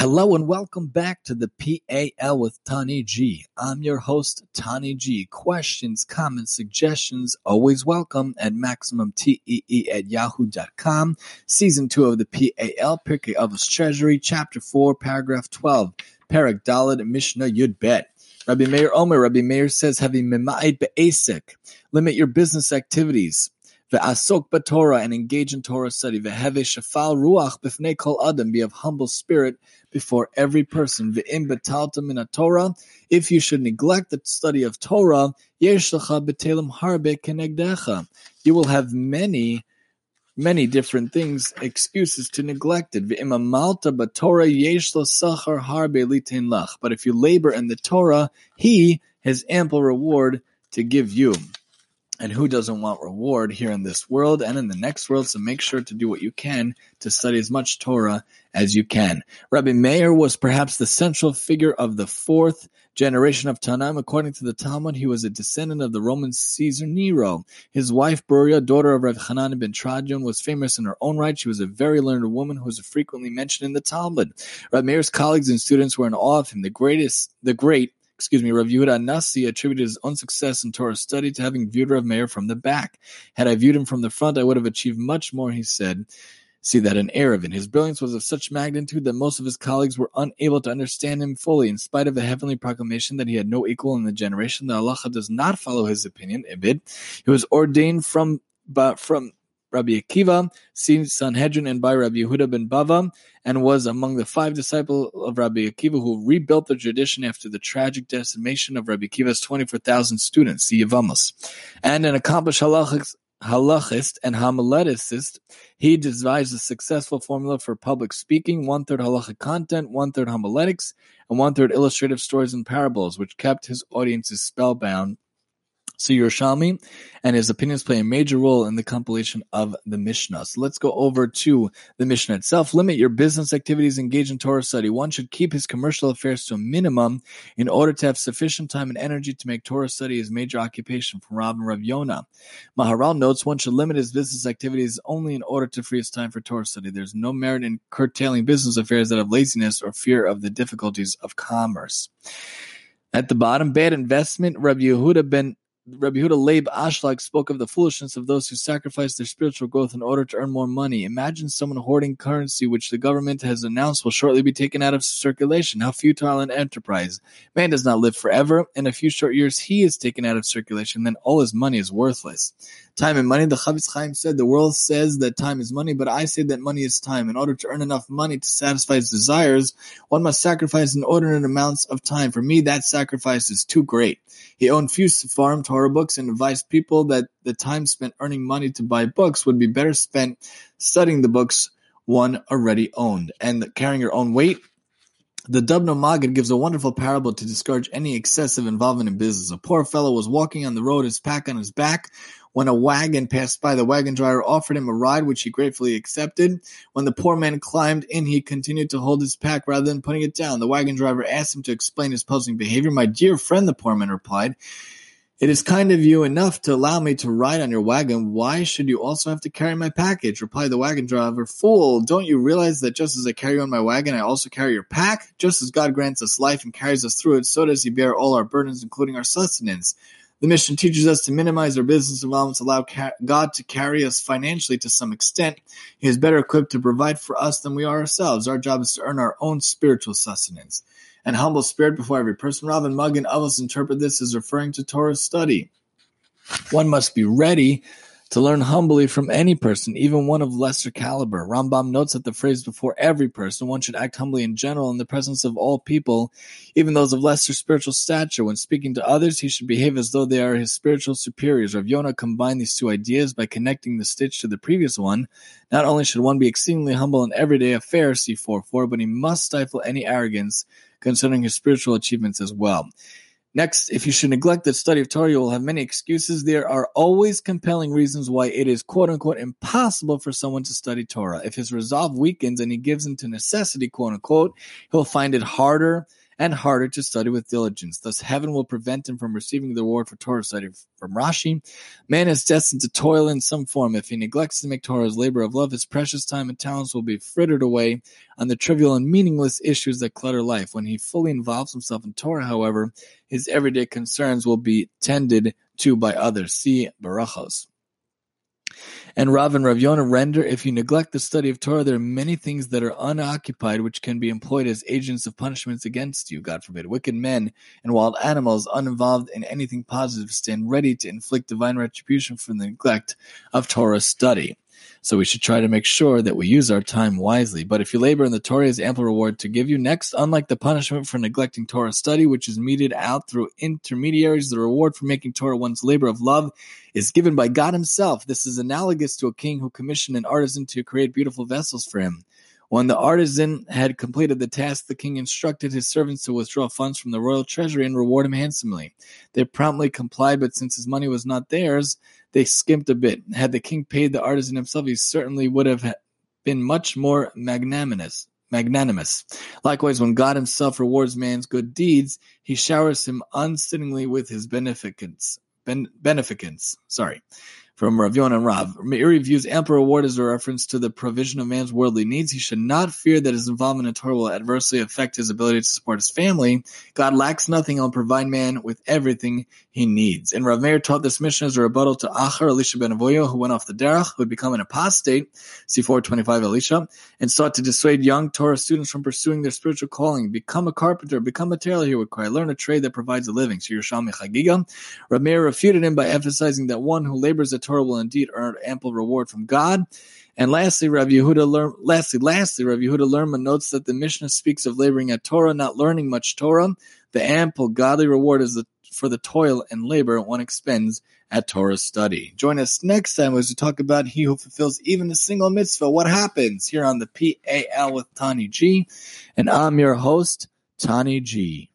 [0.00, 3.46] Hello and welcome back to the PAL with Tani G.
[3.56, 5.26] I'm your host, Tani G.
[5.26, 11.16] Questions, comments, suggestions, always welcome at MaximumTEE at yahoo.com.
[11.48, 15.92] Season 2 of the PAL, Pirkei Avos Treasury, Chapter 4, Paragraph 12,
[16.30, 18.10] Parak Dalad, Mishnah Yud Bet.
[18.46, 21.56] Rabbi Meir Omer, Rabbi Meir says, having mema'id be'asik,
[21.90, 23.50] limit your business activities.
[23.92, 26.20] Ve'asok b'Torah and engage in Torah study.
[26.20, 29.56] Ve'heve shafal ruach b'fnei kol adam, be of humble spirit
[29.90, 31.12] before every person.
[31.12, 32.74] Ve'im betalta min Torah,
[33.08, 38.06] if you should neglect the study of Torah, yesh lecha b'telem harbe kenegdecha.
[38.44, 39.64] You will have many
[40.38, 43.08] many different things, excuses to neglect it.
[43.08, 43.18] But
[46.92, 51.34] if you labor in the Torah, He has ample reward to give you.
[52.20, 55.28] And who doesn't want reward here in this world and in the next world?
[55.28, 58.24] So make sure to do what you can to study as much Torah
[58.54, 59.22] as you can.
[59.52, 63.96] Rabbi Meir was perhaps the central figure of the fourth generation of Tanaim.
[63.98, 67.44] According to the Talmud, he was a descendant of the Roman Caesar Nero.
[67.70, 71.38] His wife, Beruria, daughter of Rav Hanan ben Teradyon, was famous in her own right.
[71.38, 74.32] She was a very learned woman who was frequently mentioned in the Talmud.
[74.72, 76.62] Rabbi Meir's colleagues and students were in awe of him.
[76.62, 81.30] The greatest, the great excuse me, Rav Nasi attributed his own success in Torah study
[81.30, 82.98] to having viewed Rav Meir from the back.
[83.34, 86.04] Had I viewed him from the front, I would have achieved much more, he said.
[86.60, 87.52] See that in Eruvin.
[87.52, 91.22] His brilliance was of such magnitude that most of his colleagues were unable to understand
[91.22, 94.10] him fully, in spite of the heavenly proclamation that he had no equal in the
[94.10, 94.66] generation.
[94.66, 97.22] The halacha does not follow his opinion, Ibid.
[97.24, 99.32] He was ordained from but from
[99.70, 103.10] Rabbi Akiva, seen Sanhedrin and by Rabbi Yehuda ben Bava,
[103.44, 107.58] and was among the five disciples of Rabbi Akiva who rebuilt the tradition after the
[107.58, 111.32] tragic decimation of Rabbi Akiva's 24,000 students, the Yavamos.
[111.82, 115.38] And an accomplished halachist, and homileticist,
[115.76, 120.94] he devised a successful formula for public speaking, one-third halachic content, one-third homiletics,
[121.30, 125.18] and one-third illustrative stories and parables, which kept his audiences spellbound
[125.98, 126.82] Yerushalmi
[127.24, 130.44] and his opinions play a major role in the compilation of the Mishnah.
[130.44, 132.72] So let's go over to the Mishnah itself.
[132.72, 134.90] Limit your business activities, engage in Torah study.
[134.90, 137.22] One should keep his commercial affairs to a minimum
[137.56, 141.20] in order to have sufficient time and energy to make Torah study his major occupation
[141.20, 142.26] from Rav and Rav Yonah.
[142.78, 146.30] Maharal notes one should limit his business activities only in order to free his time
[146.30, 146.90] for Torah study.
[146.90, 151.16] There's no merit in curtailing business affairs out of laziness or fear of the difficulties
[151.20, 152.08] of commerce.
[153.12, 154.58] At the bottom, bad investment.
[154.58, 155.56] Rabbi Yehuda ben
[155.96, 159.94] Rabbi Huda Leib Ashlag spoke of the foolishness of those who sacrifice their spiritual growth
[159.94, 161.04] in order to earn more money.
[161.04, 165.02] Imagine someone hoarding currency which the government has announced will shortly be taken out of
[165.02, 165.80] circulation.
[165.80, 167.20] How futile an enterprise.
[167.56, 168.66] Man does not live forever.
[168.76, 171.78] In a few short years, he is taken out of circulation, then all his money
[171.78, 172.52] is worthless.
[172.94, 176.08] Time and money, the Chafetz Chaim said, the world says that time is money, but
[176.08, 177.30] I say that money is time.
[177.30, 179.72] In order to earn enough money to satisfy his desires,
[180.08, 182.32] one must sacrifice inordinate amounts of time.
[182.32, 184.20] For me, that sacrifice is too great.
[184.56, 188.68] He owned few Sefarim Torah books and advised people that the time spent earning money
[188.68, 190.36] to buy books would be better spent
[190.76, 191.70] studying the books
[192.04, 193.30] one already owned.
[193.40, 194.58] And carrying your own weight,
[195.48, 199.52] the Dubno Maggid gives a wonderful parable to discourage any excessive involvement in business.
[199.52, 202.10] A poor fellow was walking on the road, his pack on his back,
[202.52, 203.76] when a wagon passed by.
[203.76, 206.58] The wagon driver offered him a ride, which he gratefully accepted.
[206.92, 210.22] When the poor man climbed in, he continued to hold his pack rather than putting
[210.22, 210.58] it down.
[210.58, 212.90] The wagon driver asked him to explain his puzzling behavior.
[212.90, 214.56] My dear friend, the poor man replied,
[215.40, 218.32] it is kind of you enough to allow me to ride on your wagon.
[218.32, 220.42] Why should you also have to carry my package?
[220.42, 221.46] Replied the wagon driver.
[221.46, 224.50] Fool, don't you realize that just as I carry you on my wagon, I also
[224.50, 225.32] carry your pack?
[225.38, 228.16] Just as God grants us life and carries us through it, so does he bear
[228.16, 229.94] all our burdens, including our sustenance.
[230.40, 234.20] The Mishnah teaches us to minimize our business involvements, allow ca- God to carry us
[234.20, 235.60] financially to some extent.
[235.98, 238.48] He is better equipped to provide for us than we are ourselves.
[238.48, 240.82] Our job is to earn our own spiritual sustenance
[241.28, 242.68] and humble spirit before every person.
[242.68, 245.70] Rav and Magen others interpret this as referring to Torah study.
[246.70, 247.82] One must be ready
[248.30, 251.46] to learn humbly from any person, even one of lesser caliber.
[251.46, 254.96] Rambam notes that the phrase before every person, one should act humbly in general in
[254.96, 256.32] the presence of all people,
[256.74, 258.44] even those of lesser spiritual stature.
[258.44, 261.74] When speaking to others, he should behave as though they are his spiritual superiors.
[261.74, 265.28] Rav Yonah combined these two ideas by connecting the stitch to the previous one.
[265.70, 269.44] Not only should one be exceedingly humble in everyday affairs, see 4.4, but he must
[269.44, 270.64] stifle any arrogance
[271.00, 272.88] concerning his spiritual achievements as well.
[273.54, 276.44] Next, if you should neglect the study of Torah, you will have many excuses.
[276.44, 281.04] There are always compelling reasons why it is quote unquote impossible for someone to study
[281.04, 281.40] Torah.
[281.44, 284.54] If his resolve weakens and he gives in to necessity, quote unquote,
[284.92, 286.06] he'll find it harder
[286.38, 287.98] and harder to study with diligence.
[287.98, 290.68] Thus, heaven will prevent him from receiving the reward for Torah study.
[290.96, 291.62] From Rashi,
[292.08, 293.96] man is destined to toil in some form.
[293.96, 296.94] If he neglects to make Torah his labor of love, his precious time and talents
[296.94, 298.02] will be frittered away
[298.36, 300.74] on the trivial and meaningless issues that clutter life.
[300.74, 302.92] When he fully involves himself in Torah, however,
[303.26, 306.52] his everyday concerns will be tended to by others.
[306.52, 307.66] See Barachos.
[309.16, 311.98] And Rav and Rav Yonah render, if you neglect the study of Torah, there are
[311.98, 316.40] many things that are unoccupied which can be employed as agents of punishments against you,
[316.40, 316.86] God forbid.
[316.86, 322.36] Wicked men and wild animals, uninvolved in anything positive, stand ready to inflict divine retribution
[322.36, 323.16] for the neglect
[323.52, 324.56] of Torah study.
[325.00, 327.64] So we should try to make sure that we use our time wisely.
[327.64, 329.78] But if you labor in the Torah, has ample reward to give you.
[329.78, 334.58] Next, unlike the punishment for neglecting Torah study, which is meted out through intermediaries, the
[334.58, 336.50] reward for making Torah one's labor of love
[336.94, 338.26] is given by God Himself.
[338.26, 342.00] This is analogous to a king who commissioned an artisan to create beautiful vessels for
[342.00, 342.24] him.
[342.70, 346.98] When the artisan had completed the task, the king instructed his servants to withdraw funds
[346.98, 348.94] from the royal treasury and reward him handsomely.
[349.32, 351.96] They promptly complied, but since his money was not theirs,
[352.32, 353.22] they skimped a bit.
[353.32, 355.94] Had the king paid the artisan himself, he certainly would have
[356.44, 358.28] been much more magnanimous.
[358.50, 359.24] Magnanimous.
[359.62, 365.38] Likewise, when God Himself rewards man's good deeds, He showers him unceasingly with His beneficence.
[365.66, 366.74] Ben, beneficence.
[366.86, 367.20] Sorry
[367.78, 368.76] from Rav Yonah and Rav.
[368.78, 372.32] Meiri views ample reward as a reference to the provision of man's worldly needs.
[372.32, 375.64] He should not fear that his involvement in Torah will adversely affect his ability to
[375.64, 376.64] support his family.
[376.94, 380.32] God lacks nothing and will provide man with everything he needs.
[380.32, 383.38] And Rav Meir taught this Mishnah as a rebuttal to Acher Elisha ben Avuyah, who
[383.38, 385.28] went off the derech, who had become an apostate,
[385.68, 386.88] see 425 Elisha,
[387.20, 390.32] and sought to dissuade young Torah students from pursuing their spiritual calling.
[390.32, 392.26] Become a carpenter, become a tailor, he would cry.
[392.26, 393.60] Learn a trade that provides a living.
[393.60, 394.68] So Yerushalmi Chagiga.
[395.10, 398.56] Rav Meir refuted him by emphasizing that one who labors at Torah will indeed earn
[398.64, 399.84] ample reward from God.
[400.38, 404.64] And lastly, Rav Yehuda learn, lastly, lastly, Rav Yehuda Lerman notes that the Mishnah speaks
[404.64, 406.70] of laboring at Torah, not learning much Torah.
[407.12, 411.76] The ample godly reward is the, for the toil and labor one expends at Torah
[411.76, 412.32] study.
[412.36, 415.90] Join us next time as we talk about he who fulfills even a single mitzvah.
[415.90, 418.88] What happens here on the PAL with Tani G?
[419.36, 420.48] And I'm your host,
[420.78, 421.68] Tani G.